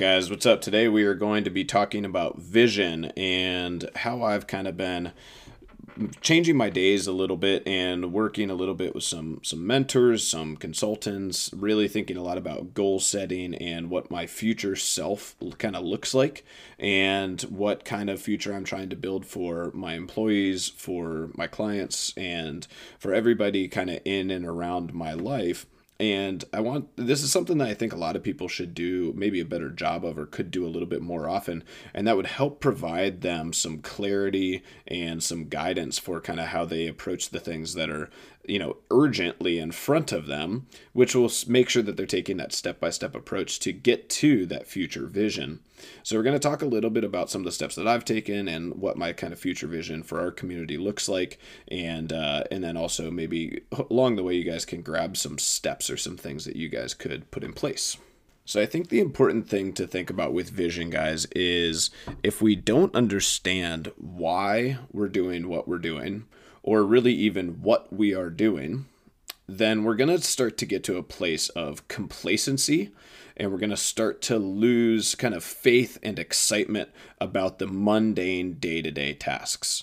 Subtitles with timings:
[0.00, 0.62] guys, what's up?
[0.62, 5.12] Today we are going to be talking about vision and how I've kind of been
[6.22, 10.26] changing my days a little bit and working a little bit with some some mentors,
[10.26, 15.76] some consultants, really thinking a lot about goal setting and what my future self kind
[15.76, 16.46] of looks like
[16.78, 22.14] and what kind of future I'm trying to build for my employees, for my clients
[22.16, 22.66] and
[22.98, 25.66] for everybody kind of in and around my life
[26.00, 29.12] and I want this is something that I think a lot of people should do
[29.14, 32.16] maybe a better job of or could do a little bit more often and that
[32.16, 37.28] would help provide them some clarity and some guidance for kind of how they approach
[37.28, 38.08] the things that are
[38.44, 42.52] you know urgently in front of them which will make sure that they're taking that
[42.52, 45.60] step-by-step approach to get to that future vision.
[46.02, 48.04] So we're going to talk a little bit about some of the steps that i've
[48.04, 51.38] taken and what my kind of future vision for our community looks like.
[51.68, 55.90] And uh, and then also maybe along the way you guys can grab some steps
[55.90, 57.96] or some things that you guys could put in place.
[58.50, 61.90] So I think the important thing to think about with vision, guys, is
[62.24, 66.24] if we don't understand why we're doing what we're doing,
[66.70, 68.86] or really even what we are doing,
[69.48, 72.92] then we're going to start to get to a place of complacency
[73.36, 76.88] and we're going to start to lose kind of faith and excitement
[77.20, 79.82] about the mundane day to day tasks.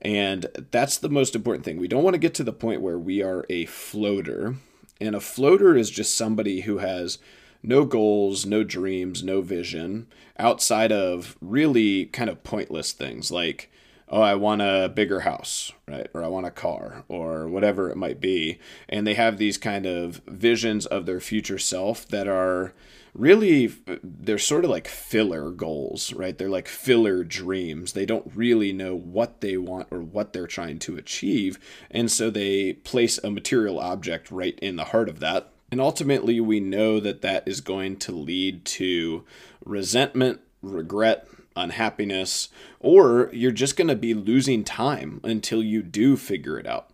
[0.00, 1.78] And that's the most important thing.
[1.78, 4.54] We don't want to get to the point where we are a floater.
[5.00, 7.18] And a floater is just somebody who has
[7.60, 10.06] no goals, no dreams, no vision
[10.38, 13.68] outside of really kind of pointless things like
[14.10, 16.08] oh, I want a bigger house, right?
[16.12, 18.58] Or I want a car, or whatever it might be.
[18.88, 22.74] And they have these kind of visions of their future self that are
[23.14, 23.72] really,
[24.02, 26.36] they're sort of like filler goals, right?
[26.36, 27.92] They're like filler dreams.
[27.92, 31.58] They don't really know what they want or what they're trying to achieve.
[31.90, 35.52] And so they place a material object right in the heart of that.
[35.72, 39.24] And ultimately, we know that that is going to lead to
[39.64, 46.58] resentment, regret, unhappiness, or you're just going to be losing time until you do figure
[46.58, 46.90] it out.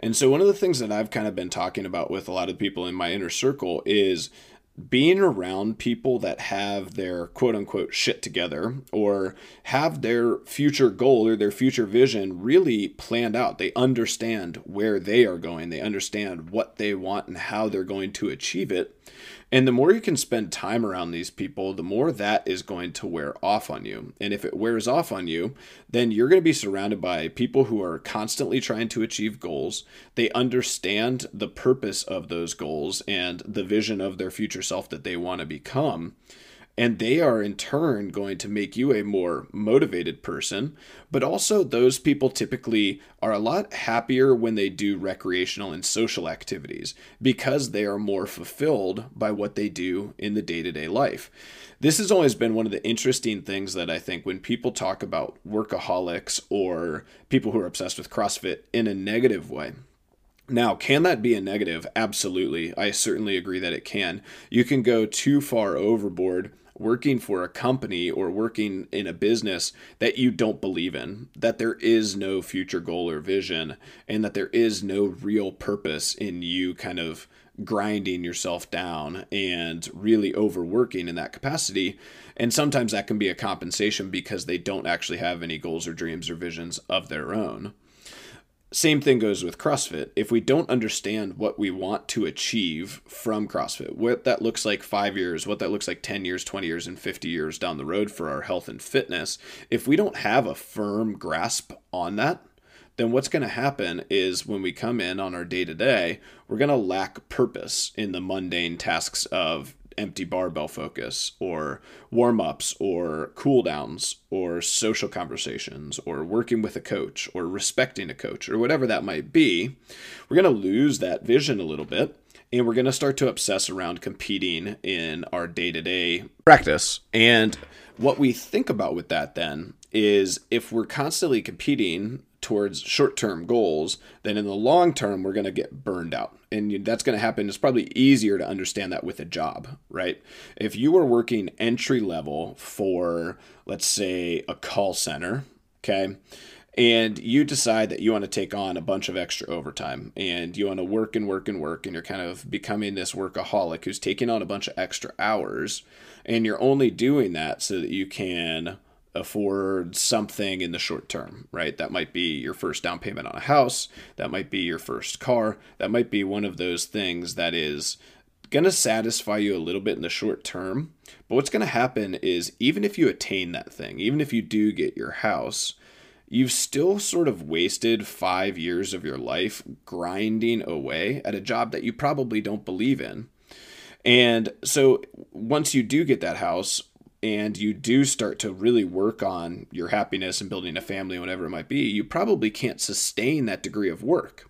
[0.00, 2.32] And so, one of the things that I've kind of been talking about with a
[2.32, 4.30] lot of people in my inner circle is
[4.90, 11.26] being around people that have their quote unquote shit together or have their future goal
[11.26, 13.58] or their future vision really planned out.
[13.58, 18.12] They understand where they are going, they understand what they want and how they're going
[18.14, 18.97] to achieve it.
[19.50, 22.92] And the more you can spend time around these people, the more that is going
[22.94, 24.12] to wear off on you.
[24.20, 25.54] And if it wears off on you,
[25.88, 29.84] then you're going to be surrounded by people who are constantly trying to achieve goals.
[30.16, 35.04] They understand the purpose of those goals and the vision of their future self that
[35.04, 36.14] they want to become
[36.78, 40.76] and they are in turn going to make you a more motivated person
[41.10, 46.28] but also those people typically are a lot happier when they do recreational and social
[46.28, 51.30] activities because they are more fulfilled by what they do in the day-to-day life
[51.80, 55.02] this has always been one of the interesting things that i think when people talk
[55.02, 59.72] about workaholics or people who are obsessed with crossfit in a negative way
[60.50, 61.86] now, can that be a negative?
[61.94, 62.74] Absolutely.
[62.74, 64.22] I certainly agree that it can.
[64.48, 69.72] You can go too far overboard working for a company or working in a business
[69.98, 74.34] that you don't believe in, that there is no future goal or vision, and that
[74.34, 77.26] there is no real purpose in you kind of
[77.64, 81.98] grinding yourself down and really overworking in that capacity.
[82.36, 85.92] And sometimes that can be a compensation because they don't actually have any goals or
[85.92, 87.74] dreams or visions of their own
[88.70, 90.10] same thing goes with CrossFit.
[90.14, 94.82] If we don't understand what we want to achieve from CrossFit, what that looks like
[94.82, 97.86] five years, what that looks like 10 years, 20 years, and 50 years down the
[97.86, 99.38] road for our health and fitness,
[99.70, 102.44] if we don't have a firm grasp on that,
[102.98, 106.20] then what's going to happen is when we come in on our day to day,
[106.46, 112.40] we're going to lack purpose in the mundane tasks of empty barbell focus or warm
[112.40, 118.14] ups or cool downs or social conversations or working with a coach or respecting a
[118.14, 119.76] coach or whatever that might be,
[120.28, 122.16] we're going to lose that vision a little bit
[122.52, 127.00] and we're going to start to obsess around competing in our day to day practice.
[127.12, 127.56] And
[127.96, 133.46] what we think about with that then is if we're constantly competing towards short term
[133.46, 136.36] goals, then in the long term, we're going to get burned out.
[136.50, 137.48] And that's going to happen.
[137.48, 140.22] It's probably easier to understand that with a job, right?
[140.56, 145.44] If you were working entry level for, let's say, a call center,
[145.84, 146.16] okay,
[146.76, 150.56] and you decide that you want to take on a bunch of extra overtime and
[150.56, 153.84] you want to work and work and work, and you're kind of becoming this workaholic
[153.84, 155.82] who's taking on a bunch of extra hours,
[156.24, 158.78] and you're only doing that so that you can
[159.14, 161.76] afford something in the short term, right?
[161.76, 165.20] That might be your first down payment on a house, that might be your first
[165.20, 167.96] car, that might be one of those things that is
[168.50, 170.92] going to satisfy you a little bit in the short term.
[171.28, 174.42] But what's going to happen is even if you attain that thing, even if you
[174.42, 175.74] do get your house,
[176.28, 181.72] you've still sort of wasted five years of your life grinding away at a job
[181.72, 183.28] that you probably don't believe in.
[184.04, 185.02] And so
[185.32, 186.82] once you do get that house,
[187.22, 191.46] and you do start to really work on your happiness and building a family, whatever
[191.46, 194.48] it might be, you probably can't sustain that degree of work.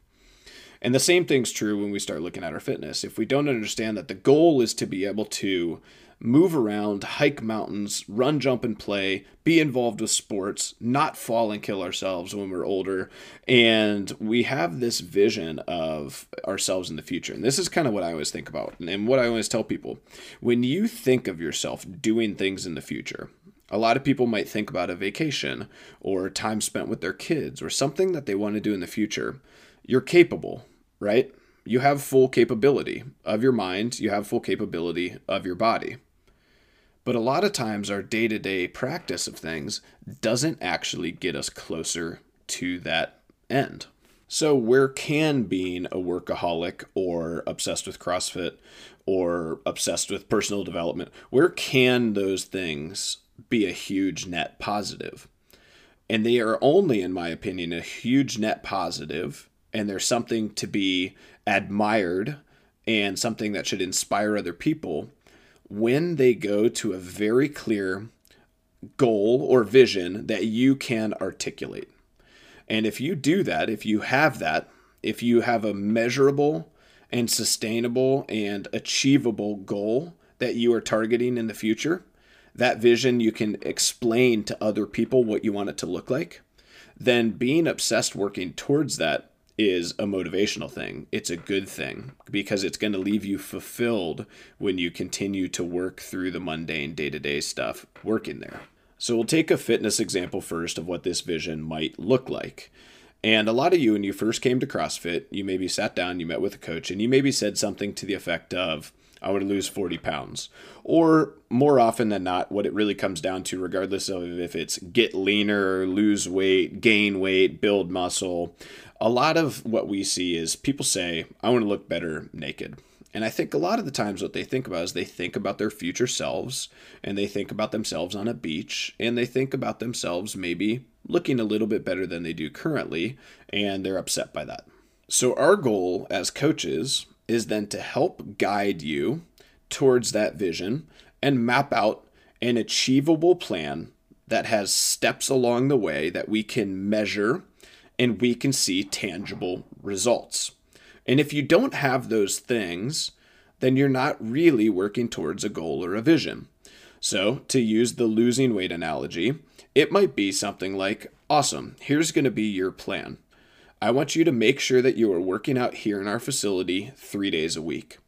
[0.81, 3.03] And the same thing's true when we start looking at our fitness.
[3.03, 5.81] If we don't understand that the goal is to be able to
[6.20, 11.62] move around, hike mountains, run, jump, and play, be involved with sports, not fall and
[11.62, 13.09] kill ourselves when we're older.
[13.47, 17.32] And we have this vision of ourselves in the future.
[17.32, 19.65] And this is kind of what I always think about and what I always tell
[19.65, 19.99] people.
[20.41, 23.31] When you think of yourself doing things in the future,
[23.70, 25.69] a lot of people might think about a vacation
[26.00, 28.87] or time spent with their kids or something that they want to do in the
[28.87, 29.41] future.
[29.85, 30.67] You're capable,
[31.00, 31.32] right?
[31.65, 35.99] You have full capability of your mind, you have full capability of your body.
[37.08, 39.81] But a lot of times, our day to day practice of things
[40.20, 43.87] doesn't actually get us closer to that end.
[44.28, 48.58] So, where can being a workaholic or obsessed with CrossFit
[49.06, 53.16] or obsessed with personal development, where can those things
[53.49, 55.28] be a huge net positive?
[56.10, 60.66] And they are only, in my opinion, a huge net positive, and there's something to
[60.66, 61.16] be
[61.46, 62.37] admired
[62.87, 65.10] and something that should inspire other people
[65.69, 68.09] when they go to a very clear
[68.97, 71.91] goal or vision that you can articulate.
[72.69, 74.69] And if you do that, if you have that,
[75.03, 76.73] if you have a measurable
[77.11, 82.05] and sustainable and achievable goal that you are targeting in the future,
[82.55, 86.43] that vision you can explain to other people what you want it to look like,
[86.99, 89.28] then being obsessed working towards that
[89.58, 91.08] is a motivational thing.
[91.10, 94.25] It's a good thing because it's going to leave you fulfilled
[94.58, 98.60] when you continue to work through the mundane day to day stuff working there.
[98.96, 102.72] So, we'll take a fitness example first of what this vision might look like.
[103.22, 106.20] And a lot of you, when you first came to CrossFit, you maybe sat down,
[106.20, 109.31] you met with a coach, and you maybe said something to the effect of, I
[109.31, 110.49] want to lose 40 pounds.
[110.84, 114.78] Or more often than not, what it really comes down to, regardless of if it's
[114.78, 118.55] get leaner, lose weight, gain weight, build muscle,
[119.00, 122.79] a lot of what we see is people say, I want to look better naked.
[123.15, 125.35] And I think a lot of the times what they think about is they think
[125.35, 126.69] about their future selves
[127.03, 131.41] and they think about themselves on a beach and they think about themselves maybe looking
[131.41, 133.17] a little bit better than they do currently
[133.49, 134.67] and they're upset by that.
[135.09, 139.23] So, our goal as coaches is then to help guide you
[139.71, 140.87] towards that vision
[141.23, 142.06] and map out
[142.43, 143.91] an achievable plan
[144.27, 147.43] that has steps along the way that we can measure
[147.99, 150.53] and we can see tangible results.
[151.06, 153.12] And if you don't have those things,
[153.61, 156.49] then you're not really working towards a goal or a vision.
[157.00, 159.39] So, to use the losing weight analogy,
[159.75, 163.19] it might be something like awesome, here's going to be your plan.
[163.81, 166.93] I want you to make sure that you are working out here in our facility
[166.97, 167.99] three days a week.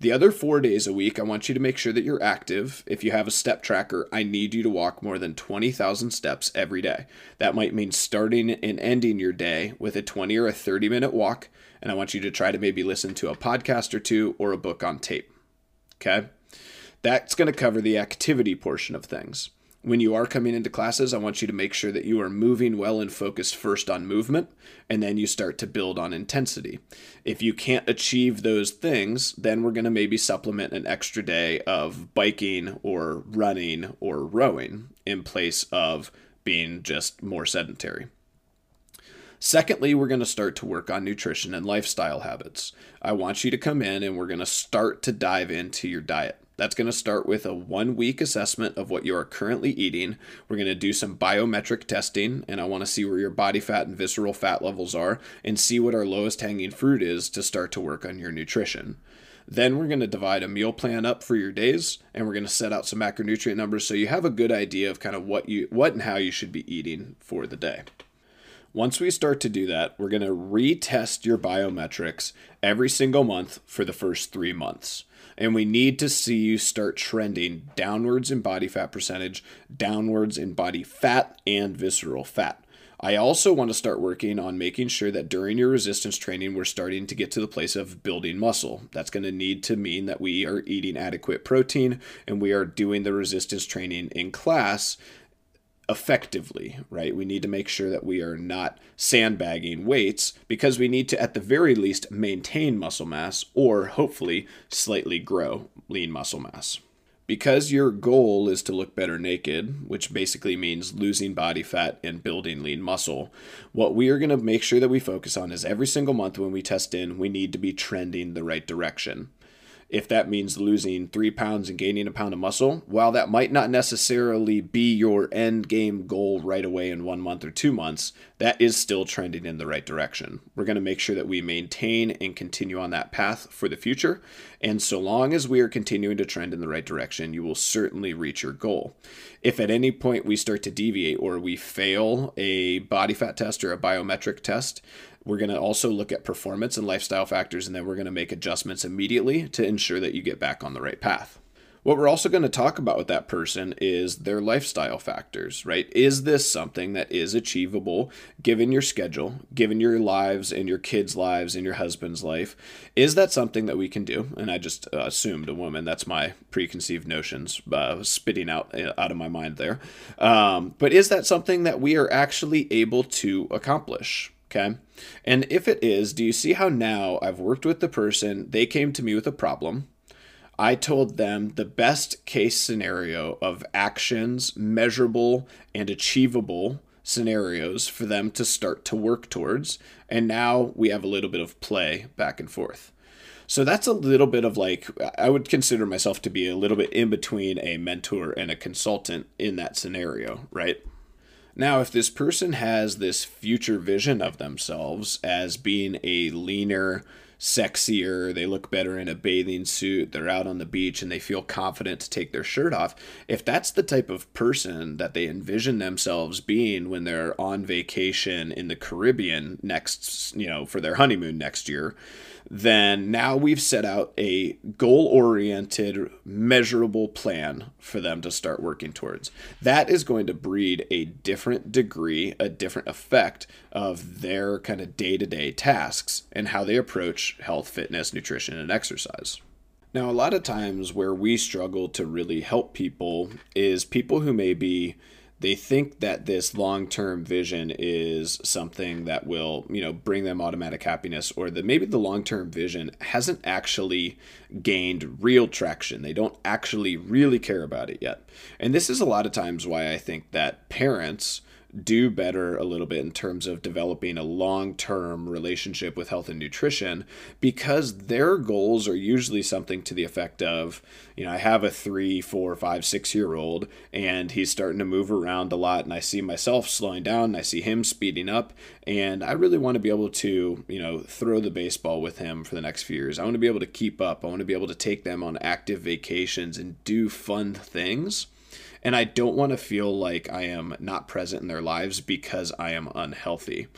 [0.00, 2.82] The other four days a week, I want you to make sure that you're active.
[2.86, 6.50] If you have a step tracker, I need you to walk more than 20,000 steps
[6.54, 7.06] every day.
[7.38, 11.14] That might mean starting and ending your day with a 20 or a 30 minute
[11.14, 11.48] walk.
[11.80, 14.52] And I want you to try to maybe listen to a podcast or two or
[14.52, 15.30] a book on tape.
[15.96, 16.28] Okay?
[17.02, 19.50] That's going to cover the activity portion of things
[19.84, 22.30] when you are coming into classes, I want you to make sure that you are
[22.30, 24.50] moving well and focused first on movement,
[24.88, 26.80] and then you start to build on intensity.
[27.22, 31.60] If you can't achieve those things, then we're going to maybe supplement an extra day
[31.60, 36.10] of biking or running or rowing in place of
[36.44, 38.06] being just more sedentary.
[39.38, 42.72] Secondly, we're going to start to work on nutrition and lifestyle habits.
[43.02, 46.00] I want you to come in and we're going to start to dive into your
[46.00, 46.38] diet.
[46.56, 50.16] That's going to start with a one week assessment of what you are currently eating.
[50.48, 53.58] We're going to do some biometric testing, and I want to see where your body
[53.58, 57.42] fat and visceral fat levels are and see what our lowest hanging fruit is to
[57.42, 58.98] start to work on your nutrition.
[59.48, 62.46] Then we're going to divide a meal plan up for your days and we're going
[62.46, 65.26] to set out some macronutrient numbers so you have a good idea of kind of
[65.26, 67.82] what you what and how you should be eating for the day.
[68.72, 72.32] Once we start to do that, we're going to retest your biometrics
[72.62, 75.04] every single month for the first 3 months
[75.36, 80.54] and we need to see you start trending downwards in body fat percentage, downwards in
[80.54, 82.64] body fat and visceral fat.
[83.00, 86.64] I also want to start working on making sure that during your resistance training, we're
[86.64, 88.84] starting to get to the place of building muscle.
[88.92, 92.64] That's going to need to mean that we are eating adequate protein and we are
[92.64, 94.96] doing the resistance training in class
[95.88, 97.14] effectively, right?
[97.14, 101.20] We need to make sure that we are not sandbagging weights because we need to,
[101.20, 106.80] at the very least, maintain muscle mass or hopefully slightly grow lean muscle mass.
[107.26, 112.22] Because your goal is to look better naked, which basically means losing body fat and
[112.22, 113.32] building lean muscle,
[113.72, 116.38] what we are going to make sure that we focus on is every single month
[116.38, 119.30] when we test in, we need to be trending the right direction
[119.88, 123.52] if that means losing three pounds and gaining a pound of muscle, while that might
[123.52, 128.12] not necessarily be your end game goal right away in one month or two months,
[128.38, 130.40] that is still trending in the right direction.
[130.56, 133.76] We're going to make sure that we maintain and continue on that path for the
[133.76, 134.20] future.
[134.60, 137.54] And so long as we are continuing to trend in the right direction, you will
[137.54, 138.96] certainly reach your goal.
[139.42, 143.62] If at any point we start to deviate or we fail a body fat test
[143.62, 144.82] or a biometric test,
[145.24, 148.10] we're going to also look at performance and lifestyle factors, and then we're going to
[148.10, 151.38] make adjustments immediately to ensure that you get back on the right path.
[151.84, 155.86] What we're also going to talk about with that person is their lifestyle factors, right?
[155.94, 158.10] Is this something that is achievable
[158.42, 162.56] given your schedule, given your lives and your kids' lives and your husband's life?
[162.96, 164.28] Is that something that we can do?
[164.38, 165.84] And I just uh, assumed a woman.
[165.84, 169.78] That's my preconceived notions uh, spitting out uh, out of my mind there.
[170.18, 174.33] Um, but is that something that we are actually able to accomplish?
[174.54, 174.76] Okay.
[175.24, 178.50] And if it is, do you see how now I've worked with the person?
[178.50, 179.88] They came to me with a problem.
[180.56, 188.30] I told them the best case scenario of actions, measurable and achievable scenarios for them
[188.30, 189.80] to start to work towards.
[190.08, 192.92] And now we have a little bit of play back and forth.
[193.48, 196.76] So that's a little bit of like, I would consider myself to be a little
[196.76, 200.82] bit in between a mentor and a consultant in that scenario, right?
[201.56, 207.04] Now, if this person has this future vision of themselves as being a leaner,
[207.38, 211.18] sexier, they look better in a bathing suit, they're out on the beach and they
[211.18, 212.94] feel confident to take their shirt off,
[213.28, 218.50] if that's the type of person that they envision themselves being when they're on vacation
[218.50, 221.94] in the Caribbean next, you know, for their honeymoon next year,
[222.50, 228.92] then now we've set out a goal oriented, measurable plan for them to start working
[228.92, 229.30] towards.
[229.62, 234.96] That is going to breed a different degree, a different effect of their kind of
[234.96, 239.40] day to day tasks and how they approach health, fitness, nutrition, and exercise.
[239.94, 244.32] Now, a lot of times where we struggle to really help people is people who
[244.32, 244.96] may be
[245.40, 250.82] they think that this long-term vision is something that will you know bring them automatic
[250.82, 254.18] happiness or that maybe the long-term vision hasn't actually
[254.62, 256.02] gained real traction.
[256.02, 258.28] They don't actually really care about it yet.
[258.58, 261.40] And this is a lot of times why i think that parents
[261.82, 266.28] do better a little bit in terms of developing a long term relationship with health
[266.28, 267.04] and nutrition
[267.40, 270.82] because their goals are usually something to the effect of,
[271.16, 274.84] you know, I have a three, four, five, six year old and he's starting to
[274.84, 278.28] move around a lot and I see myself slowing down and I see him speeding
[278.28, 278.52] up
[278.86, 282.44] and I really want to be able to, you know, throw the baseball with him
[282.44, 283.18] for the next few years.
[283.18, 284.24] I want to be able to keep up.
[284.24, 288.26] I want to be able to take them on active vacations and do fun things
[288.84, 292.52] and I don't want to feel like I am not present in their lives because
[292.58, 293.68] I am unhealthy.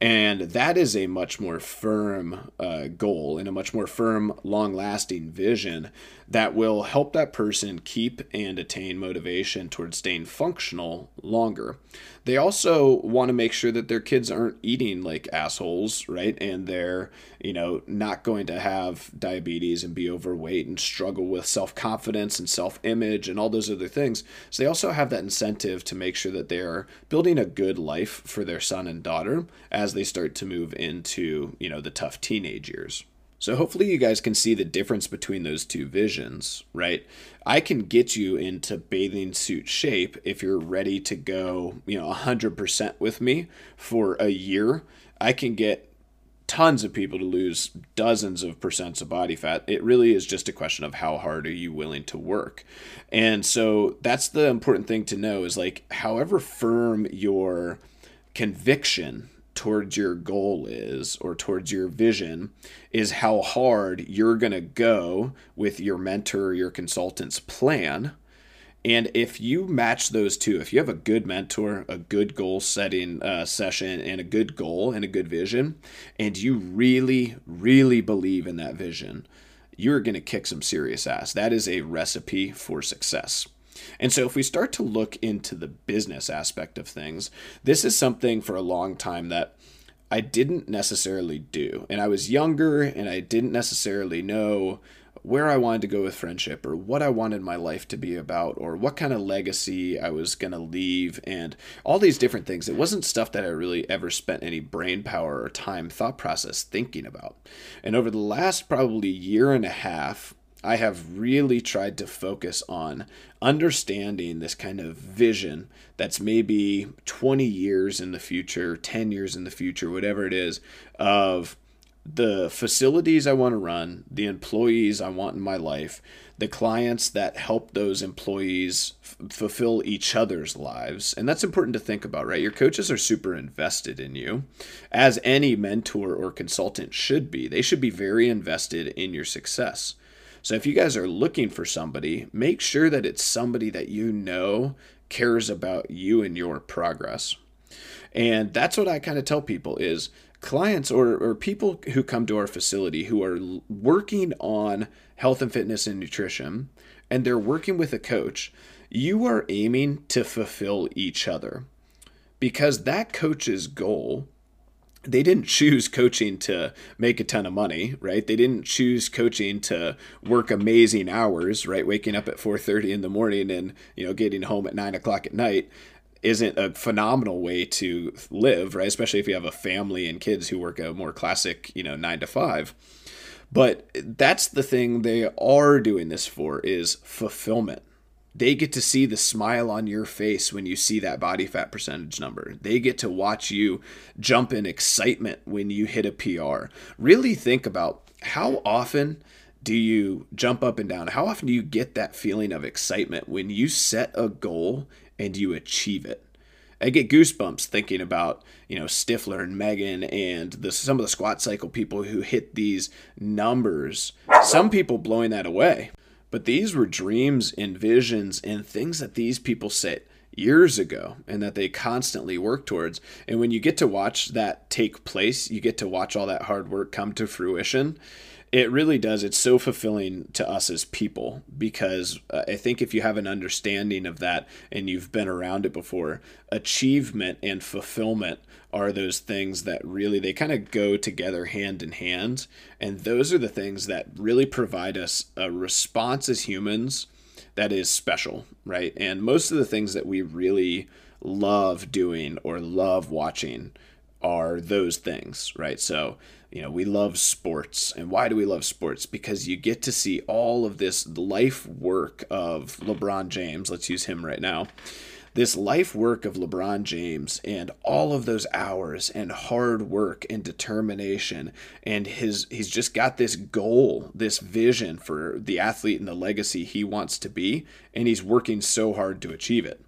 [0.00, 4.74] And that is a much more firm uh, goal and a much more firm, long
[4.74, 5.90] lasting vision
[6.28, 11.76] that will help that person keep and attain motivation towards staying functional longer.
[12.24, 16.36] They also want to make sure that their kids aren't eating like assholes, right?
[16.40, 21.46] And they're, you know, not going to have diabetes and be overweight and struggle with
[21.46, 24.24] self confidence and self image and all those other things.
[24.50, 28.22] So they also have that incentive to make sure that they're building a good life
[28.24, 32.20] for their son and daughter as they start to move into, you know, the tough
[32.20, 33.04] teenage years.
[33.38, 37.06] So hopefully you guys can see the difference between those two visions, right?
[37.44, 42.12] I can get you into bathing suit shape if you're ready to go, you know,
[42.12, 44.84] 100% with me for a year.
[45.20, 45.92] I can get
[46.46, 49.64] tons of people to lose dozens of percents of body fat.
[49.66, 52.64] It really is just a question of how hard are you willing to work.
[53.10, 57.78] And so that's the important thing to know is like however firm your
[58.34, 62.50] conviction towards your goal is or towards your vision
[62.92, 68.12] is how hard you're going to go with your mentor or your consultant's plan.
[68.84, 72.60] And if you match those two, if you have a good mentor, a good goal
[72.60, 75.80] setting uh, session, and a good goal and a good vision,
[76.20, 79.26] and you really, really believe in that vision,
[79.76, 81.32] you're going to kick some serious ass.
[81.32, 83.48] That is a recipe for success.
[83.98, 87.30] And so, if we start to look into the business aspect of things,
[87.64, 89.56] this is something for a long time that
[90.10, 91.86] I didn't necessarily do.
[91.90, 94.80] And I was younger and I didn't necessarily know
[95.26, 98.14] where I wanted to go with friendship or what I wanted my life to be
[98.14, 102.46] about or what kind of legacy I was going to leave and all these different
[102.46, 102.68] things.
[102.68, 106.62] It wasn't stuff that I really ever spent any brain power or time thought process
[106.62, 107.36] thinking about.
[107.82, 110.32] And over the last probably year and a half,
[110.66, 113.06] I have really tried to focus on
[113.40, 119.44] understanding this kind of vision that's maybe 20 years in the future, 10 years in
[119.44, 120.60] the future, whatever it is,
[120.98, 121.56] of
[122.04, 126.02] the facilities I want to run, the employees I want in my life,
[126.38, 131.14] the clients that help those employees f- fulfill each other's lives.
[131.14, 132.42] And that's important to think about, right?
[132.42, 134.44] Your coaches are super invested in you,
[134.92, 137.48] as any mentor or consultant should be.
[137.48, 139.94] They should be very invested in your success.
[140.46, 144.12] So if you guys are looking for somebody, make sure that it's somebody that you
[144.12, 144.76] know
[145.08, 147.34] cares about you and your progress.
[148.12, 150.10] And that's what I kind of tell people is
[150.40, 154.86] clients or, or people who come to our facility who are working on
[155.16, 156.68] health and fitness and nutrition
[157.10, 158.52] and they're working with a coach,
[158.88, 161.64] you are aiming to fulfill each other
[162.38, 164.28] because that coach's goal
[165.06, 168.26] they didn't choose coaching to make a ton of money right?
[168.26, 171.86] They didn't choose coaching to work amazing hours right?
[171.86, 175.26] Waking up at 4.30 in the morning and you know getting home at 9 o'clock
[175.26, 175.70] at night
[176.22, 178.88] isn't a phenomenal way to live right?
[178.88, 181.96] Especially if you have a family and kids who work a more classic you know
[181.96, 182.74] 9 to 5
[183.52, 187.82] but that's the thing they are doing this for is fulfillment
[188.36, 191.72] they get to see the smile on your face when you see that body fat
[191.72, 192.54] percentage number.
[192.60, 193.80] They get to watch you
[194.20, 196.70] jump in excitement when you hit a PR.
[196.98, 199.22] Really think about how often
[199.62, 201.08] do you jump up and down?
[201.08, 204.86] How often do you get that feeling of excitement when you set a goal
[205.18, 206.22] and you achieve it?
[206.78, 211.08] I get goosebumps thinking about you know Stifler and Megan and the some of the
[211.08, 214.12] squat cycle people who hit these numbers.
[214.42, 215.90] Some people blowing that away.
[216.36, 221.42] But these were dreams and visions and things that these people set years ago and
[221.42, 223.00] that they constantly work towards.
[223.26, 226.42] And when you get to watch that take place, you get to watch all that
[226.42, 227.98] hard work come to fruition.
[228.52, 229.24] It really does.
[229.24, 233.26] It's so fulfilling to us as people because uh, I think if you have an
[233.26, 238.38] understanding of that and you've been around it before, achievement and fulfillment
[238.72, 242.46] are those things that really they kind of go together hand in hand.
[242.80, 247.08] And those are the things that really provide us a response as humans
[247.56, 248.92] that is special right?
[248.96, 250.88] And most of the things that we really
[251.22, 253.72] love doing or love watching
[254.22, 255.80] are those things right?
[255.80, 256.16] So
[256.50, 259.92] you know we love sports and why do we love sports because you get to
[259.92, 264.66] see all of this life work of LeBron James let's use him right now
[265.36, 270.42] this life work of LeBron James and all of those hours and hard work and
[270.42, 276.14] determination and his he's just got this goal, this vision for the athlete and the
[276.14, 279.82] legacy he wants to be and he's working so hard to achieve it.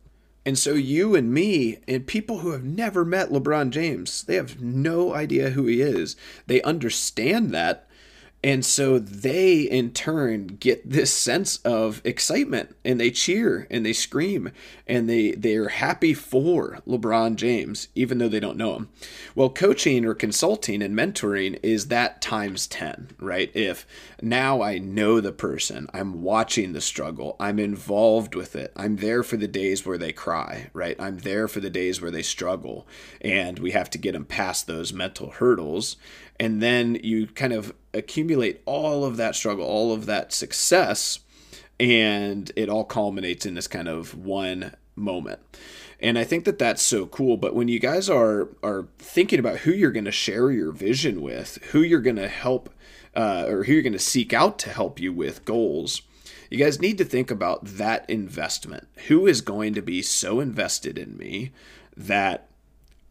[0.49, 4.63] And so you and me and people who have never met LeBron James, they have
[4.63, 6.17] no idea who he is.
[6.47, 7.87] They understand that
[8.43, 13.93] and so they, in turn, get this sense of excitement and they cheer and they
[13.93, 14.53] scream
[14.87, 18.89] and they, they're happy for LeBron James, even though they don't know him.
[19.35, 23.51] Well, coaching or consulting and mentoring is that times 10, right?
[23.55, 23.85] If
[24.23, 29.25] now I know the person, I'm watching the struggle, I'm involved with it, I'm there
[29.25, 30.97] for the days where they cry, right?
[31.01, 32.87] I'm there for the days where they struggle,
[33.21, 35.97] and we have to get them past those mental hurdles
[36.41, 41.21] and then you kind of accumulate all of that struggle, all of that success,
[41.81, 45.41] and it all culminates in this kind of one moment.
[46.01, 47.37] And I think that that's so cool.
[47.37, 51.23] But when you guys are are thinking about who you're going to share your vision
[51.23, 52.71] with, who you're going to help,
[53.17, 56.03] uh, or who you're going to seek out to help you with goals,
[56.51, 58.87] you guys need to think about that investment.
[59.09, 61.53] Who is going to be so invested in me
[61.97, 62.48] that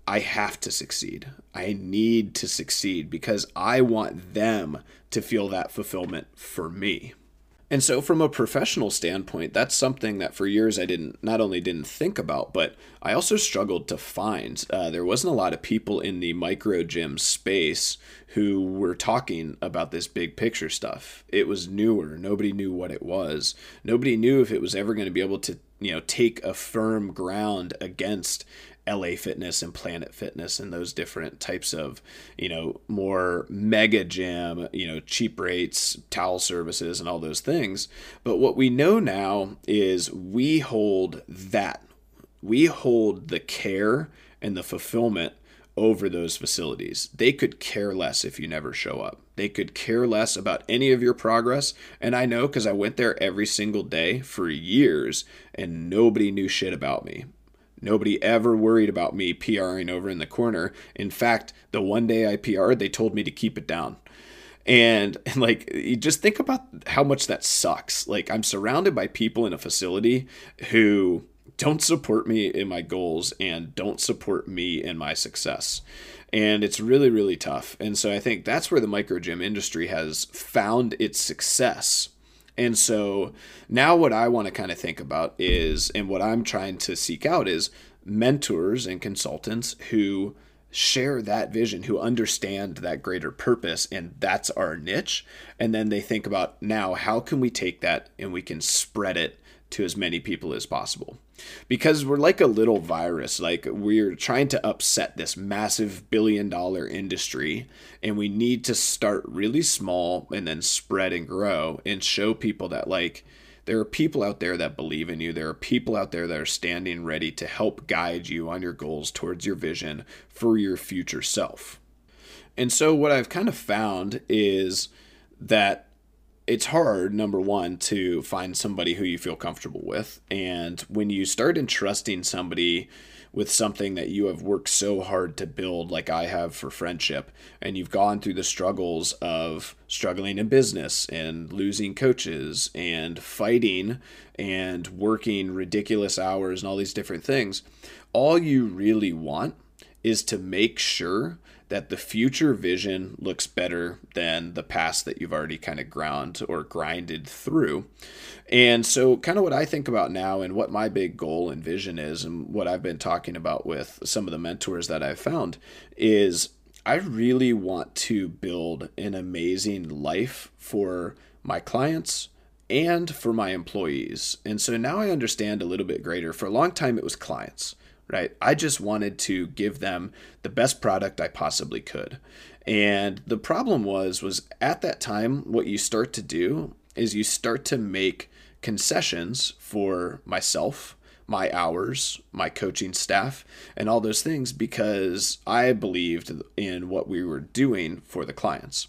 [0.08, 1.28] I have to succeed.
[1.54, 4.80] I need to succeed because I want them
[5.12, 7.14] to feel that fulfillment for me.
[7.70, 11.60] And so, from a professional standpoint, that's something that for years I didn't not only
[11.60, 14.64] didn't think about, but I also struggled to find.
[14.70, 19.58] Uh, there wasn't a lot of people in the micro gym space who were talking
[19.62, 21.26] about this big picture stuff.
[21.28, 22.18] It was newer.
[22.18, 23.54] Nobody knew what it was.
[23.84, 26.54] Nobody knew if it was ever going to be able to, you know, take a
[26.54, 28.46] firm ground against
[28.88, 32.02] LA Fitness and Planet Fitness and those different types of,
[32.38, 37.88] you know, more mega gym, you know, cheap rates, towel services, and all those things.
[38.24, 41.84] But what we know now is we hold that.
[42.42, 44.10] We hold the care
[44.42, 45.34] and the fulfillment
[45.76, 47.10] over those facilities.
[47.16, 49.22] They could care less if you never show up.
[49.36, 51.76] They could care less about any of your progress.
[52.02, 56.48] And I know because I went there every single day for years and nobody knew
[56.48, 57.26] shit about me.
[57.82, 60.74] Nobody ever worried about me PRing over in the corner.
[60.96, 63.98] In fact, the one day I PR'd, they told me to keep it down.
[64.66, 68.08] And, and like, you just think about how much that sucks.
[68.08, 70.28] Like, I'm surrounded by people in a facility
[70.70, 71.26] who
[71.58, 75.82] don't support me in my goals and don't support me in my success.
[76.34, 77.78] And it's really, really tough.
[77.80, 82.10] And so I think that's where the micro gym industry has found its success.
[82.58, 83.34] And so
[83.70, 86.96] now what I want to kind of think about is, and what I'm trying to
[86.96, 87.70] seek out is
[88.04, 90.36] mentors and consultants who
[90.70, 95.26] share that vision, who understand that greater purpose, and that's our niche.
[95.60, 99.18] And then they think about now, how can we take that and we can spread
[99.18, 99.40] it
[99.72, 101.20] to as many people as possible?
[101.68, 106.88] Because we're like a little virus, like we're trying to upset this massive billion dollar
[106.88, 107.68] industry,
[108.02, 112.70] and we need to start really small and then spread and grow and show people
[112.70, 113.24] that, like,
[113.66, 115.34] there are people out there that believe in you.
[115.34, 118.72] There are people out there that are standing ready to help guide you on your
[118.72, 121.78] goals towards your vision for your future self.
[122.56, 124.88] And so, what I've kind of found is
[125.40, 125.87] that
[126.48, 130.22] it's hard, number one, to find somebody who you feel comfortable with.
[130.32, 132.90] And when you start entrusting somebody
[133.34, 137.32] with something that you have worked so hard to build, like I have for friendship,
[137.62, 144.00] and you've gone through the struggles of struggling in business and losing coaches and fighting
[144.40, 147.62] and working ridiculous hours and all these different things,
[148.14, 149.54] all you really want
[150.04, 151.38] is to make sure
[151.70, 156.42] that the future vision looks better than the past that you've already kind of ground
[156.48, 157.86] or grinded through.
[158.50, 161.64] And so, kind of what I think about now and what my big goal and
[161.64, 165.20] vision is, and what I've been talking about with some of the mentors that I've
[165.20, 165.58] found
[165.98, 166.50] is
[166.86, 172.30] I really want to build an amazing life for my clients
[172.70, 174.38] and for my employees.
[174.46, 176.32] And so now I understand a little bit greater.
[176.32, 177.76] For a long time, it was clients
[178.08, 178.32] right?
[178.42, 182.20] I just wanted to give them the best product I possibly could.
[182.66, 187.24] And the problem was was at that time what you start to do is you
[187.24, 188.30] start to make
[188.62, 196.32] concessions for myself, my hours, my coaching staff, and all those things because I believed
[196.56, 198.88] in what we were doing for the clients.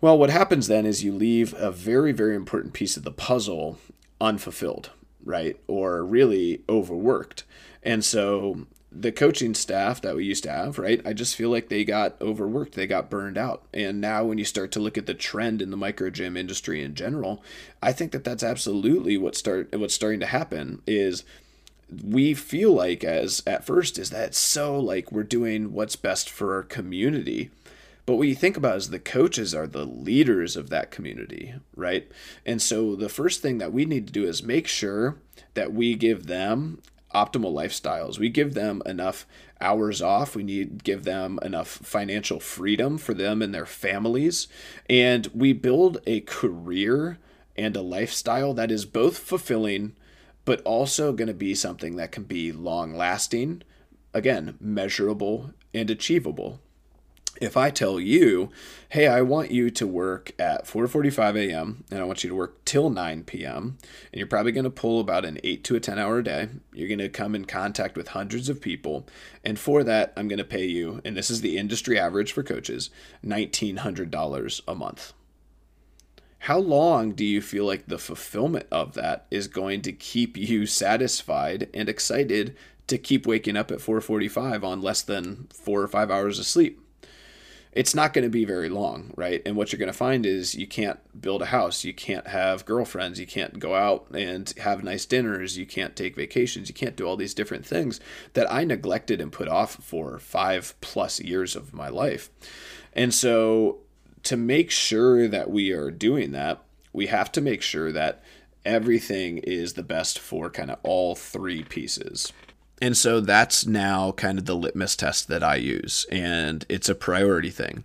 [0.00, 3.78] Well, what happens then is you leave a very, very important piece of the puzzle
[4.20, 4.90] unfulfilled,
[5.24, 5.58] right?
[5.66, 7.44] Or really overworked.
[7.84, 11.00] And so the coaching staff that we used to have, right?
[11.04, 13.64] I just feel like they got overworked, they got burned out.
[13.74, 16.82] And now when you start to look at the trend in the micro gym industry
[16.82, 17.42] in general,
[17.82, 21.24] I think that that's absolutely what start what's starting to happen is
[22.02, 26.54] we feel like as at first is that so like we're doing what's best for
[26.54, 27.50] our community.
[28.06, 32.10] But what you think about is the coaches are the leaders of that community, right?
[32.44, 35.16] And so the first thing that we need to do is make sure
[35.54, 36.82] that we give them
[37.14, 38.18] optimal lifestyles.
[38.18, 39.26] We give them enough
[39.60, 40.36] hours off.
[40.36, 44.48] We need give them enough financial freedom for them and their families.
[44.90, 47.18] And we build a career
[47.56, 49.94] and a lifestyle that is both fulfilling,
[50.44, 53.62] but also going to be something that can be long lasting,
[54.12, 56.60] again, measurable and achievable
[57.40, 58.50] if I tell you,
[58.88, 61.84] hey, I want you to work at 4:45 a.m.
[61.90, 63.78] and I want you to work till 9 p.m.
[64.12, 66.48] and you're probably going to pull about an 8 to a 10 hour day.
[66.72, 69.06] You're going to come in contact with hundreds of people,
[69.44, 72.42] and for that, I'm going to pay you, and this is the industry average for
[72.42, 72.90] coaches,
[73.24, 75.12] $1900 a month.
[76.40, 80.66] How long do you feel like the fulfillment of that is going to keep you
[80.66, 82.54] satisfied and excited
[82.86, 86.83] to keep waking up at 4:45 on less than 4 or 5 hours of sleep?
[87.74, 89.42] It's not going to be very long, right?
[89.44, 92.64] And what you're going to find is you can't build a house, you can't have
[92.64, 96.94] girlfriends, you can't go out and have nice dinners, you can't take vacations, you can't
[96.94, 97.98] do all these different things
[98.34, 102.30] that I neglected and put off for five plus years of my life.
[102.92, 103.80] And so,
[104.22, 108.22] to make sure that we are doing that, we have to make sure that
[108.64, 112.32] everything is the best for kind of all three pieces.
[112.82, 116.94] And so that's now kind of the litmus test that I use, and it's a
[116.94, 117.84] priority thing.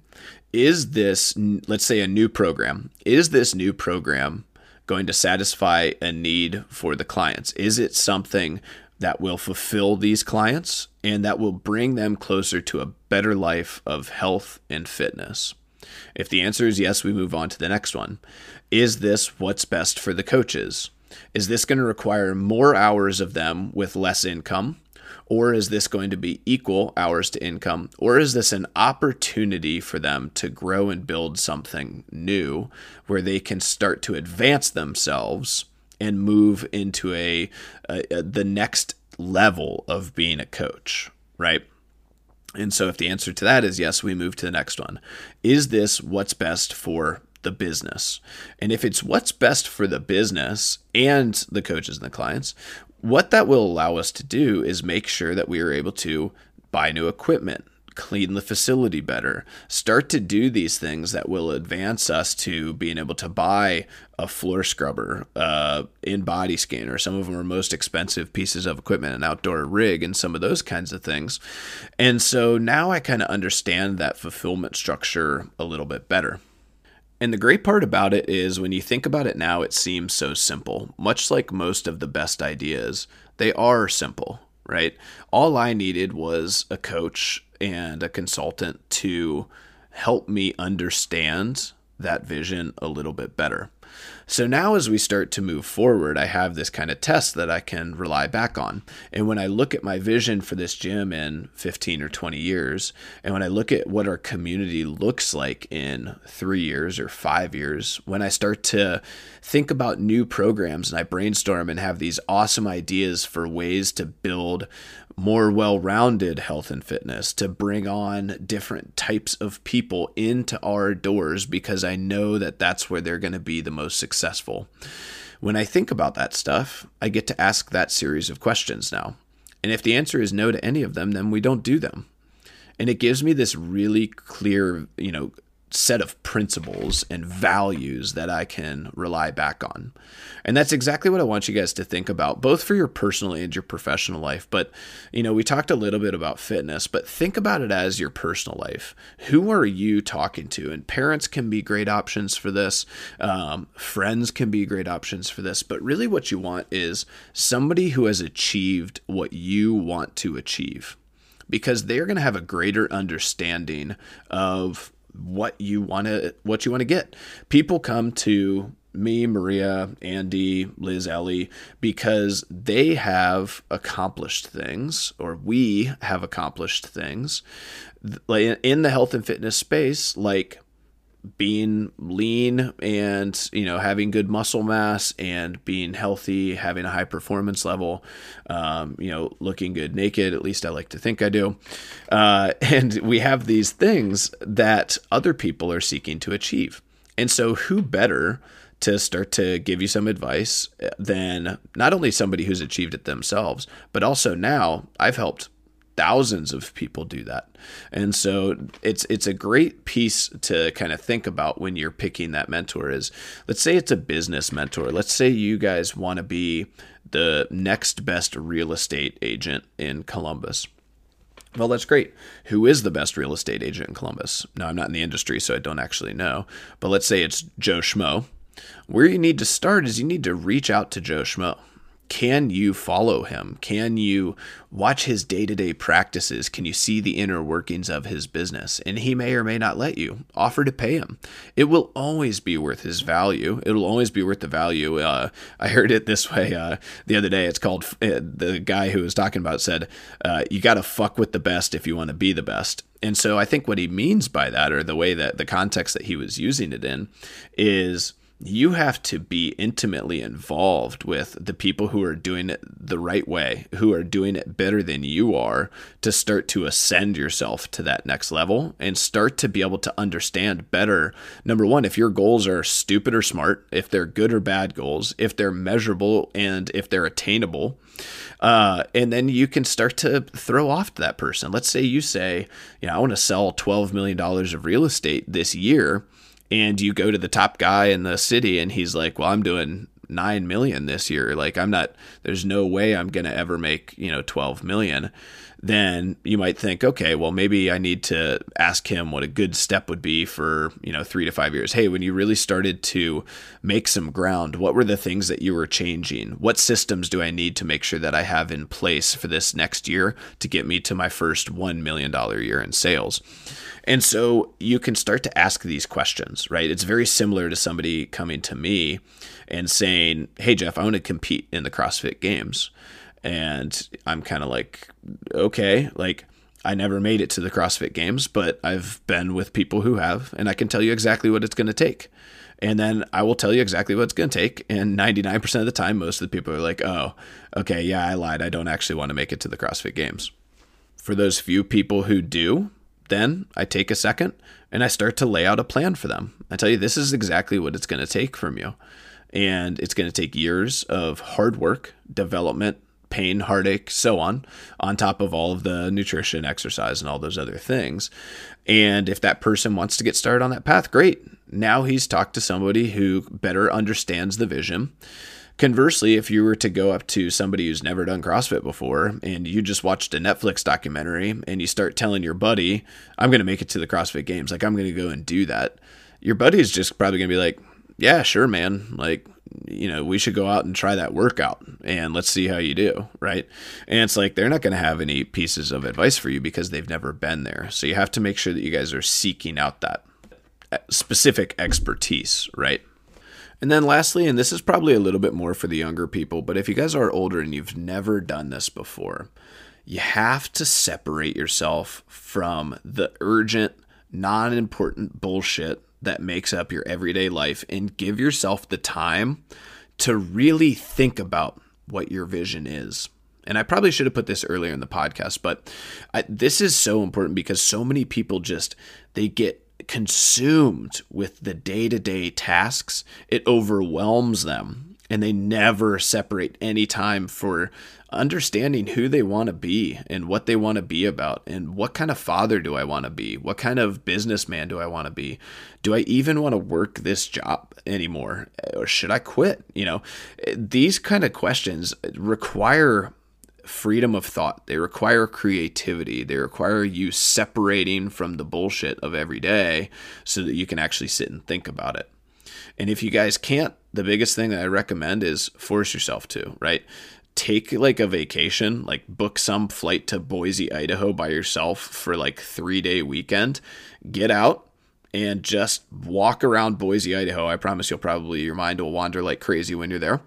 [0.51, 2.89] Is this, let's say, a new program?
[3.05, 4.45] Is this new program
[4.87, 7.51] going to satisfy a need for the clients?
[7.53, 8.59] Is it something
[8.97, 13.81] that will fulfill these clients and that will bring them closer to a better life
[13.85, 15.53] of health and fitness?
[16.15, 18.17] If the answer is yes, we move on to the next one.
[18.71, 20.89] Is this what's best for the coaches?
[21.39, 24.75] Is this going to require more hours of them with less income?
[25.27, 27.91] Or is this going to be equal hours to income?
[27.97, 32.69] Or is this an opportunity for them to grow and build something new
[33.07, 35.63] where they can start to advance themselves
[35.97, 37.49] and move into a,
[37.87, 41.63] a, a the next level of being a coach, right?
[42.53, 44.99] And so if the answer to that is yes, we move to the next one.
[45.41, 48.19] Is this what's best for the business?
[48.59, 52.55] And if it's what's best for the business and the coaches and the clients,
[53.01, 56.31] what that will allow us to do is make sure that we are able to
[56.71, 62.09] buy new equipment, clean the facility better, start to do these things that will advance
[62.09, 63.85] us to being able to buy
[64.17, 66.97] a floor scrubber, uh, InBody scanner.
[66.97, 70.41] Some of them are most expensive pieces of equipment, an outdoor rig, and some of
[70.41, 71.39] those kinds of things.
[71.97, 76.39] And so now I kind of understand that fulfillment structure a little bit better.
[77.21, 80.13] And the great part about it is when you think about it now, it seems
[80.13, 80.93] so simple.
[80.97, 84.95] Much like most of the best ideas, they are simple, right?
[85.31, 89.47] All I needed was a coach and a consultant to
[89.91, 93.69] help me understand that vision a little bit better.
[94.31, 97.49] So now, as we start to move forward, I have this kind of test that
[97.49, 98.83] I can rely back on.
[99.11, 102.93] And when I look at my vision for this gym in 15 or 20 years,
[103.23, 107.55] and when I look at what our community looks like in three years or five
[107.55, 109.01] years, when I start to
[109.41, 114.05] think about new programs and I brainstorm and have these awesome ideas for ways to
[114.05, 114.67] build
[115.19, 120.95] more well rounded health and fitness, to bring on different types of people into our
[120.95, 124.67] doors because I know that that's where they're going to be the most successful.
[125.39, 129.15] When I think about that stuff, I get to ask that series of questions now.
[129.63, 132.07] And if the answer is no to any of them, then we don't do them.
[132.77, 135.31] And it gives me this really clear, you know,
[135.71, 139.93] set of principles and values that I can rely back on.
[140.43, 143.33] And that's exactly what I want you guys to think about, both for your personal
[143.33, 144.47] and your professional life.
[144.49, 144.71] But,
[145.11, 148.09] you know, we talked a little bit about fitness, but think about it as your
[148.09, 148.95] personal life.
[149.27, 150.71] Who are you talking to?
[150.71, 152.85] And parents can be great options for this,
[153.19, 155.61] um, friends can be great options for this.
[155.61, 160.97] But really, what you want is somebody who has achieved what you want to achieve
[161.49, 163.95] because they're going to have a greater understanding
[164.29, 164.91] of
[165.23, 167.15] what you want to what you want to get.
[167.49, 175.91] People come to me, Maria, Andy, Liz, Ellie, because they have accomplished things, or we
[176.01, 177.43] have accomplished things
[178.27, 180.59] in the health and fitness space, like
[181.37, 187.03] being lean and you know having good muscle mass and being healthy having a high
[187.03, 188.03] performance level
[188.49, 191.55] um, you know looking good naked at least i like to think i do.
[192.11, 196.81] Uh, and we have these things that other people are seeking to achieve.
[197.17, 198.39] And so who better
[198.81, 203.67] to start to give you some advice than not only somebody who's achieved it themselves
[203.91, 205.49] but also now i've helped
[205.99, 207.49] thousands of people do that.
[207.91, 212.31] And so it's it's a great piece to kind of think about when you're picking
[212.31, 213.11] that mentor is
[213.49, 214.91] let's say it's a business mentor.
[214.91, 216.67] Let's say you guys want to be
[217.11, 220.67] the next best real estate agent in Columbus.
[221.57, 222.13] Well, that's great.
[222.45, 224.45] Who is the best real estate agent in Columbus?
[224.55, 226.45] Now, I'm not in the industry, so I don't actually know.
[226.79, 228.23] But let's say it's Joe Schmo.
[228.87, 231.57] Where you need to start is you need to reach out to Joe Schmo
[232.09, 233.57] can you follow him?
[233.61, 234.35] Can you
[234.71, 236.49] watch his day to day practices?
[236.49, 238.79] Can you see the inner workings of his business?
[238.81, 240.25] And he may or may not let you.
[240.35, 241.19] Offer to pay him.
[241.55, 243.61] It will always be worth his value.
[243.65, 244.99] It'll always be worth the value.
[244.99, 247.45] Uh, I heard it this way uh, the other day.
[247.45, 249.87] It's called uh, the guy who was talking about said,
[250.25, 252.83] uh, You got to fuck with the best if you want to be the best.
[253.01, 255.93] And so I think what he means by that, or the way that the context
[255.93, 257.07] that he was using it in,
[257.57, 262.97] is you have to be intimately involved with the people who are doing it the
[262.97, 265.69] right way, who are doing it better than you are,
[266.01, 269.93] to start to ascend yourself to that next level and start to be able to
[269.97, 271.13] understand better.
[271.43, 275.13] Number one, if your goals are stupid or smart, if they're good or bad goals,
[275.17, 277.77] if they're measurable and if they're attainable.
[278.39, 281.51] Uh, and then you can start to throw off that person.
[281.51, 282.47] Let's say you say,
[282.79, 286.05] you know, I want to sell $12 million of real estate this year
[286.51, 289.43] and you go to the top guy in the city and he's like, "Well, I'm
[289.43, 291.35] doing 9 million this year.
[291.35, 291.91] Like I'm not
[292.23, 295.11] there's no way I'm going to ever make, you know, 12 million."
[295.61, 299.55] Then you might think, "Okay, well maybe I need to ask him what a good
[299.55, 301.73] step would be for, you know, 3 to 5 years.
[301.73, 303.25] Hey, when you really started to
[303.61, 306.31] make some ground, what were the things that you were changing?
[306.39, 309.53] What systems do I need to make sure that I have in place for this
[309.53, 313.21] next year to get me to my first 1 million dollar year in sales?"
[313.83, 316.69] And so you can start to ask these questions, right?
[316.69, 318.99] It's very similar to somebody coming to me
[319.47, 322.69] and saying, Hey, Jeff, I want to compete in the CrossFit Games.
[323.23, 324.87] And I'm kind of like,
[325.33, 326.25] okay, like
[326.63, 330.33] I never made it to the CrossFit games, but I've been with people who have,
[330.37, 332.09] and I can tell you exactly what it's going to take.
[332.61, 334.65] And then I will tell you exactly what it's going to take.
[334.69, 337.13] And 99% of the time, most of the people are like, oh,
[337.55, 338.41] okay, yeah, I lied.
[338.41, 340.31] I don't actually want to make it to the CrossFit games.
[340.97, 342.71] For those few people who do,
[343.07, 344.33] then I take a second
[344.71, 346.33] and I start to lay out a plan for them.
[346.51, 348.73] I tell you, this is exactly what it's going to take from you.
[349.31, 352.77] And it's going to take years of hard work, development,
[353.09, 354.45] pain, heartache, so on,
[354.79, 358.09] on top of all of the nutrition, exercise, and all those other things.
[358.67, 361.25] And if that person wants to get started on that path, great.
[361.51, 364.93] Now he's talked to somebody who better understands the vision.
[365.57, 369.45] Conversely, if you were to go up to somebody who's never done CrossFit before and
[369.45, 372.85] you just watched a Netflix documentary and you start telling your buddy,
[373.17, 375.25] I'm going to make it to the CrossFit games, like I'm going to go and
[375.25, 375.79] do that,
[376.21, 377.59] your buddy is just probably going to be like,
[377.97, 378.87] yeah, sure, man.
[378.95, 379.27] Like,
[379.67, 382.75] you know, we should go out and try that workout and let's see how you
[382.75, 383.47] do, right?
[383.87, 386.69] And it's like they're not going to have any pieces of advice for you because
[386.69, 387.67] they've never been there.
[387.69, 390.03] So you have to make sure that you guys are seeking out that
[390.71, 392.81] uh, specific expertise, right?
[393.61, 396.41] And then lastly, and this is probably a little bit more for the younger people,
[396.41, 399.29] but if you guys are older and you've never done this before,
[399.83, 403.73] you have to separate yourself from the urgent,
[404.11, 409.43] non important bullshit that makes up your everyday life and give yourself the time
[409.97, 413.09] to really think about what your vision is.
[413.45, 415.73] And I probably should have put this earlier in the podcast, but
[416.13, 418.75] I, this is so important because so many people just
[419.13, 423.03] they get consumed with the day-to-day tasks.
[423.27, 427.71] It overwhelms them and they never separate any time for
[428.11, 431.93] understanding who they want to be and what they want to be about and what
[431.93, 433.37] kind of father do I want to be?
[433.37, 435.39] What kind of businessman do I want to be?
[435.83, 439.63] Do I even want to work this job anymore or should I quit?
[439.73, 440.01] You know,
[440.55, 443.13] these kind of questions require
[443.63, 444.65] freedom of thought.
[444.65, 446.23] They require creativity.
[446.23, 449.89] They require you separating from the bullshit of every day
[450.23, 452.09] so that you can actually sit and think about it.
[452.79, 456.55] And if you guys can't, the biggest thing that I recommend is force yourself to,
[456.59, 456.83] right?
[457.39, 462.35] take like a vacation, like book some flight to Boise, Idaho by yourself for like
[462.35, 463.61] 3-day weekend.
[464.11, 464.67] Get out
[465.13, 467.47] and just walk around Boise, Idaho.
[467.47, 470.19] I promise you'll probably your mind will wander like crazy when you're there.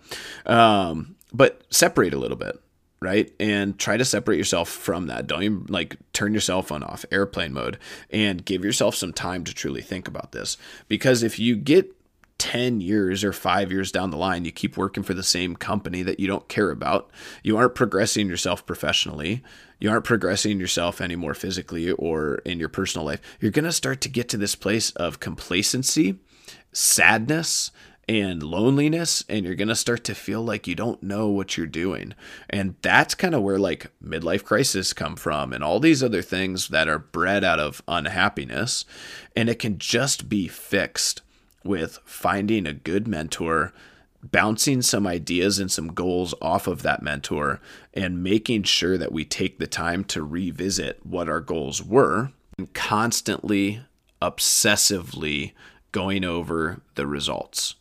[0.47, 2.59] Um, but separate a little bit
[3.01, 3.33] right?
[3.41, 5.27] And try to separate yourself from that.
[5.27, 7.77] Don't even like turn your cell phone off, airplane mode,
[8.11, 10.57] and give yourself some time to truly think about this.
[10.87, 11.93] Because if you get
[12.43, 16.03] 10 years or five years down the line, you keep working for the same company
[16.03, 17.09] that you don't care about.
[17.45, 19.45] You aren't progressing yourself professionally.
[19.79, 23.21] You aren't progressing yourself anymore physically or in your personal life.
[23.39, 26.19] You're going to start to get to this place of complacency,
[26.73, 27.71] sadness,
[28.09, 31.69] and loneliness and you're going to start to feel like you don't know what you're
[31.69, 32.13] doing
[32.51, 36.67] and that's kind of where like midlife crisis come from and all these other things
[36.67, 38.85] that are bred out of unhappiness
[39.37, 41.23] and it can just be fixed
[41.65, 43.73] with finding a good mentor,
[44.23, 47.61] bouncing some ideas and some goals off of that mentor,
[47.93, 52.73] and making sure that we take the time to revisit what our goals were, and
[52.73, 53.83] constantly,
[54.21, 55.53] obsessively
[55.91, 57.75] going over the results.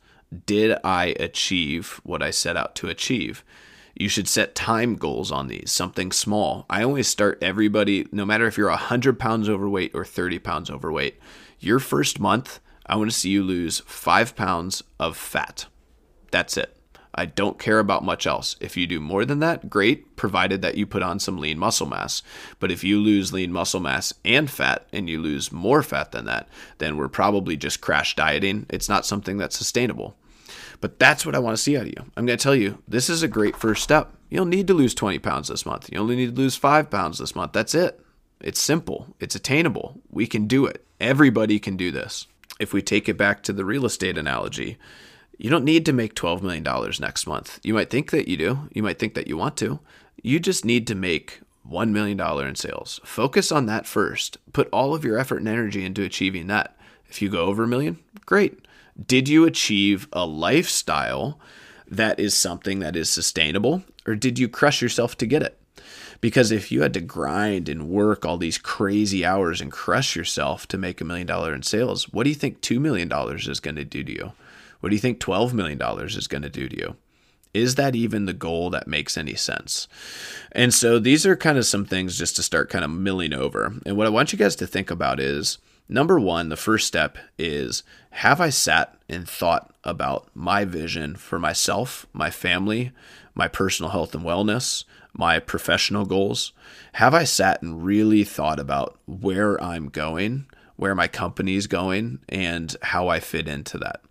[0.45, 3.43] Did I achieve what I set out to achieve?
[3.95, 6.65] You should set time goals on these, something small.
[6.69, 11.19] I always start everybody, no matter if you're 100 pounds overweight or 30 pounds overweight,
[11.59, 12.59] your first month,
[12.91, 15.67] I want to see you lose five pounds of fat.
[16.29, 16.75] That's it.
[17.15, 18.57] I don't care about much else.
[18.59, 21.87] If you do more than that, great, provided that you put on some lean muscle
[21.87, 22.21] mass.
[22.59, 26.25] But if you lose lean muscle mass and fat and you lose more fat than
[26.25, 26.49] that,
[26.79, 28.65] then we're probably just crash dieting.
[28.69, 30.17] It's not something that's sustainable.
[30.81, 32.11] But that's what I want to see out of you.
[32.17, 34.13] I'm going to tell you, this is a great first step.
[34.29, 35.89] You'll need to lose 20 pounds this month.
[35.89, 37.53] You only need to lose five pounds this month.
[37.53, 38.01] That's it.
[38.41, 40.01] It's simple, it's attainable.
[40.09, 40.85] We can do it.
[40.99, 42.27] Everybody can do this
[42.61, 44.77] if we take it back to the real estate analogy,
[45.37, 46.63] you don't need to make $12 million
[46.99, 47.59] next month.
[47.63, 48.69] You might think that you do.
[48.71, 49.79] You might think that you want to.
[50.21, 52.99] You just need to make $1 million in sales.
[53.03, 54.37] Focus on that first.
[54.53, 56.77] Put all of your effort and energy into achieving that.
[57.09, 57.97] If you go over a million,
[58.27, 58.59] great.
[59.07, 61.39] Did you achieve a lifestyle
[61.87, 65.57] that is something that is sustainable, or did you crush yourself to get it?
[66.21, 70.67] Because if you had to grind and work all these crazy hours and crush yourself
[70.67, 73.75] to make a million dollar in sales, what do you think $2 million is going
[73.75, 74.31] to do to you?
[74.79, 76.95] What do you think $12 million is going to do to you?
[77.53, 79.87] Is that even the goal that makes any sense?
[80.51, 83.73] And so these are kind of some things just to start kind of milling over.
[83.85, 85.57] And what I want you guys to think about is
[85.89, 91.39] number one, the first step is have I sat and thought about my vision for
[91.39, 92.91] myself, my family,
[93.35, 96.53] my personal health and wellness, my professional goals?
[96.93, 102.75] Have I sat and really thought about where I'm going, where my company's going, and
[102.81, 104.01] how I fit into that?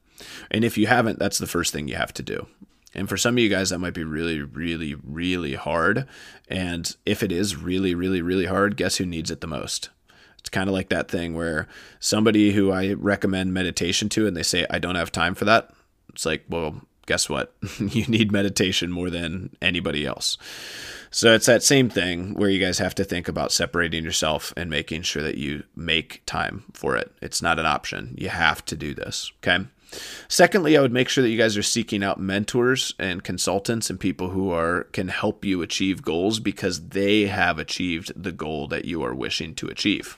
[0.51, 2.47] And if you haven't, that's the first thing you have to do.
[2.95, 6.07] And for some of you guys, that might be really, really, really hard.
[6.49, 9.91] And if it is really, really, really hard, guess who needs it the most?
[10.39, 11.69] It's kind of like that thing where
[12.01, 15.71] somebody who I recommend meditation to and they say, I don't have time for that.
[16.09, 16.81] It's like, well,
[17.11, 17.53] guess what?
[17.81, 20.39] you need meditation more than anybody else.
[21.11, 24.71] So it's that same thing where you guys have to think about separating yourself and
[24.71, 27.13] making sure that you make time for it.
[27.21, 28.15] It's not an option.
[28.17, 29.33] You have to do this.
[29.39, 29.67] Okay.
[30.29, 33.99] Secondly, I would make sure that you guys are seeking out mentors and consultants and
[33.99, 38.85] people who are can help you achieve goals because they have achieved the goal that
[38.85, 40.17] you are wishing to achieve.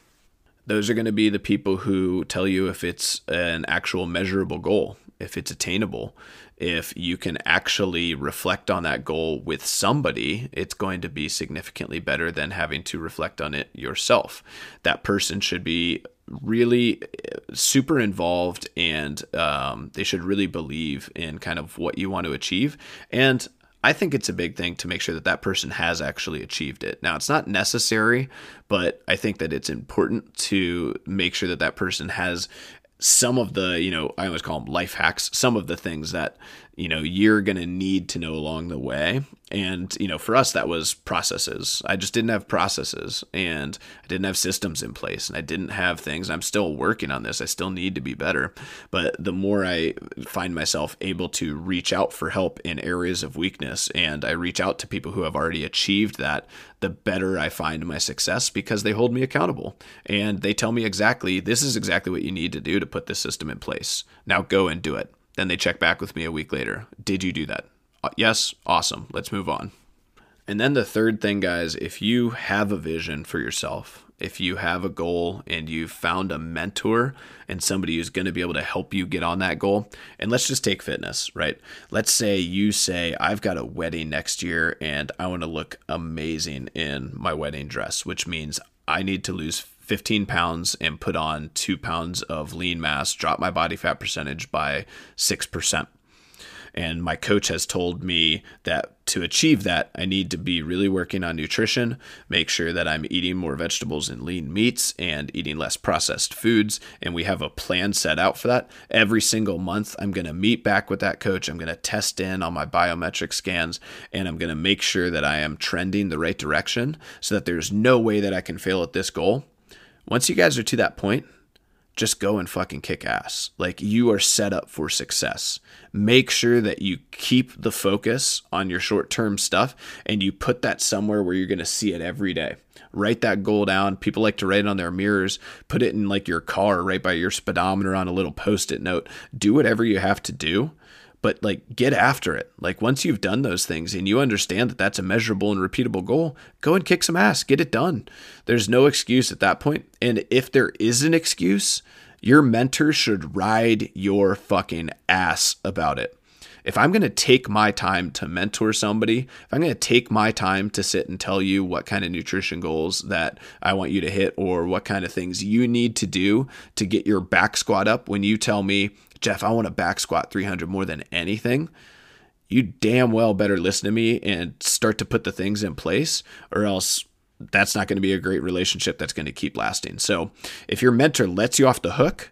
[0.67, 4.59] Those are going to be the people who tell you if it's an actual measurable
[4.59, 6.15] goal, if it's attainable,
[6.63, 11.99] if you can actually reflect on that goal with somebody, it's going to be significantly
[11.99, 14.45] better than having to reflect on it yourself.
[14.85, 21.41] That person should be really uh, super involved and um, they should really believe in
[21.41, 22.79] kind of what you want to achieve.
[23.11, 23.47] And
[23.83, 26.85] I think it's a big thing to make sure that that person has actually achieved
[26.85, 27.03] it.
[27.03, 28.29] Now, it's not necessary,
[28.69, 32.49] but I think that it's important to make sure that that person has
[33.03, 36.13] some of the, you know, I always call them life hacks, some of the things
[36.13, 36.37] that
[36.75, 39.23] you know you're going to need to know along the way.
[39.51, 41.83] And you know for us that was processes.
[41.85, 45.69] I just didn't have processes and i didn't have systems in place and i didn't
[45.69, 46.31] have things.
[46.31, 47.43] I'm still working on this.
[47.43, 48.55] I still need to be better.
[48.91, 49.95] But the more i
[50.27, 54.61] find myself able to reach out for help in areas of weakness and i reach
[54.61, 56.47] out to people who have already achieved that
[56.81, 59.77] the better i find my success because they hold me accountable.
[60.07, 63.07] And they tell me exactly this is exactly what you need to do to put
[63.07, 64.05] this system in place.
[64.25, 66.87] Now go and do it then they check back with me a week later.
[67.03, 67.67] Did you do that?
[68.05, 68.55] Uh, yes.
[68.67, 69.07] Awesome.
[69.13, 69.73] Let's move on.
[70.47, 74.57] And then the third thing, guys, if you have a vision for yourself, if you
[74.57, 77.15] have a goal and you've found a mentor
[77.49, 80.31] and somebody who's going to be able to help you get on that goal, and
[80.31, 81.59] let's just take fitness, right?
[81.91, 85.79] Let's say you say, I've got a wedding next year and I want to look
[85.89, 91.17] amazing in my wedding dress, which means I need to lose 15 pounds and put
[91.17, 95.87] on two pounds of lean mass, drop my body fat percentage by 6%.
[96.75, 100.89] And my coach has told me that to achieve that, I need to be really
[100.89, 101.99] working on nutrition,
[102.31, 106.81] make sure that I'm eating more vegetables and lean meats and eating less processed foods.
[107.03, 108.71] And we have a plan set out for that.
[108.91, 111.49] Every single month, I'm going to meet back with that coach.
[111.49, 113.79] I'm going to test in on my biometric scans
[114.13, 117.45] and I'm going to make sure that I am trending the right direction so that
[117.45, 119.45] there's no way that I can fail at this goal
[120.09, 121.27] once you guys are to that point,
[121.95, 123.51] just go and fucking kick ass.
[123.59, 125.61] Like you are set up for success.
[125.93, 129.77] Make sure that you keep the focus on your short term stuff
[130.07, 132.57] and you put that somewhere where you're going to see it every day.
[132.93, 133.97] Write that goal down.
[133.97, 135.39] People like to write it on their mirrors,
[135.69, 138.83] put it in like your car, right by your speedometer on a little post it
[138.83, 139.09] note.
[139.37, 140.73] Do whatever you have to do
[141.23, 142.53] but like get after it.
[142.61, 146.05] Like once you've done those things and you understand that that's a measurable and repeatable
[146.05, 148.09] goal, go and kick some ass, get it done.
[148.45, 149.87] There's no excuse at that point.
[150.03, 151.83] And if there is an excuse,
[152.21, 156.19] your mentor should ride your fucking ass about it.
[156.65, 160.13] If I'm going to take my time to mentor somebody, if I'm going to take
[160.13, 163.91] my time to sit and tell you what kind of nutrition goals that I want
[163.91, 166.47] you to hit or what kind of things you need to do
[166.77, 168.91] to get your back squat up when you tell me,
[169.23, 171.71] Jeff, I want to back squat 300 more than anything,
[172.49, 176.23] you damn well better listen to me and start to put the things in place,
[176.51, 177.05] or else
[177.51, 179.99] that's not going to be a great relationship that's going to keep lasting.
[179.99, 180.31] So
[180.69, 182.31] if your mentor lets you off the hook,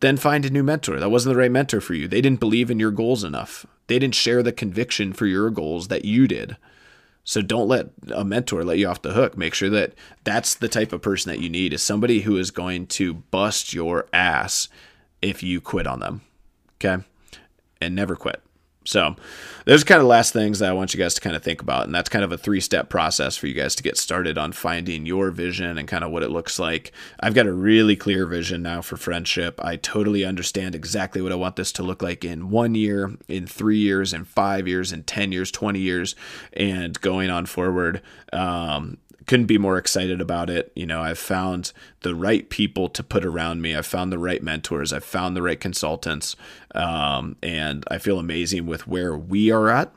[0.00, 0.98] then find a new mentor.
[0.98, 2.08] That wasn't the right mentor for you.
[2.08, 3.64] They didn't believe in your goals enough.
[3.86, 6.56] They didn't share the conviction for your goals that you did.
[7.22, 9.38] So don't let a mentor let you off the hook.
[9.38, 9.94] Make sure that
[10.24, 13.72] that's the type of person that you need is somebody who is going to bust
[13.72, 14.68] your ass
[15.24, 16.20] if you quit on them.
[16.76, 17.02] Okay.
[17.80, 18.42] And never quit.
[18.86, 19.16] So,
[19.64, 21.62] those are kind of last things that I want you guys to kind of think
[21.62, 21.86] about.
[21.86, 24.52] And that's kind of a three step process for you guys to get started on
[24.52, 26.92] finding your vision and kind of what it looks like.
[27.18, 29.58] I've got a really clear vision now for friendship.
[29.64, 33.46] I totally understand exactly what I want this to look like in one year, in
[33.46, 36.14] three years, in five years, in 10 years, 20 years,
[36.52, 38.02] and going on forward.
[38.34, 40.72] Um, couldn't be more excited about it.
[40.74, 43.74] You know, I've found the right people to put around me.
[43.74, 44.92] I've found the right mentors.
[44.92, 46.36] I've found the right consultants.
[46.74, 49.92] Um, and I feel amazing with where we are at.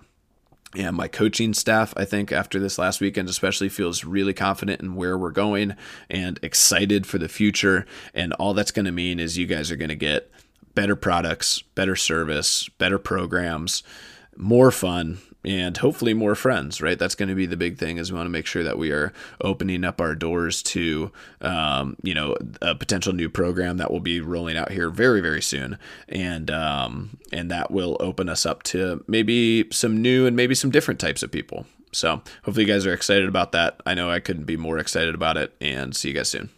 [0.75, 4.95] And my coaching staff, I think, after this last weekend, especially feels really confident in
[4.95, 5.75] where we're going
[6.09, 7.85] and excited for the future.
[8.13, 10.29] And all that's going to mean is you guys are going to get
[10.75, 13.81] better products, better service, better programs,
[14.35, 16.97] more fun, and hopefully more friends, right?
[16.97, 18.91] That's going to be the big thing is we want to make sure that we
[18.91, 21.11] are opening up our doors to,
[21.41, 25.41] um, you know, a potential new program that will be rolling out here very, very
[25.41, 25.77] soon.
[26.09, 30.71] And, um, and that will open us up to maybe some new and maybe some
[30.71, 31.65] different types of people.
[31.93, 33.79] So hopefully you guys are excited about that.
[33.85, 36.49] I know I couldn't be more excited about it and see you guys soon.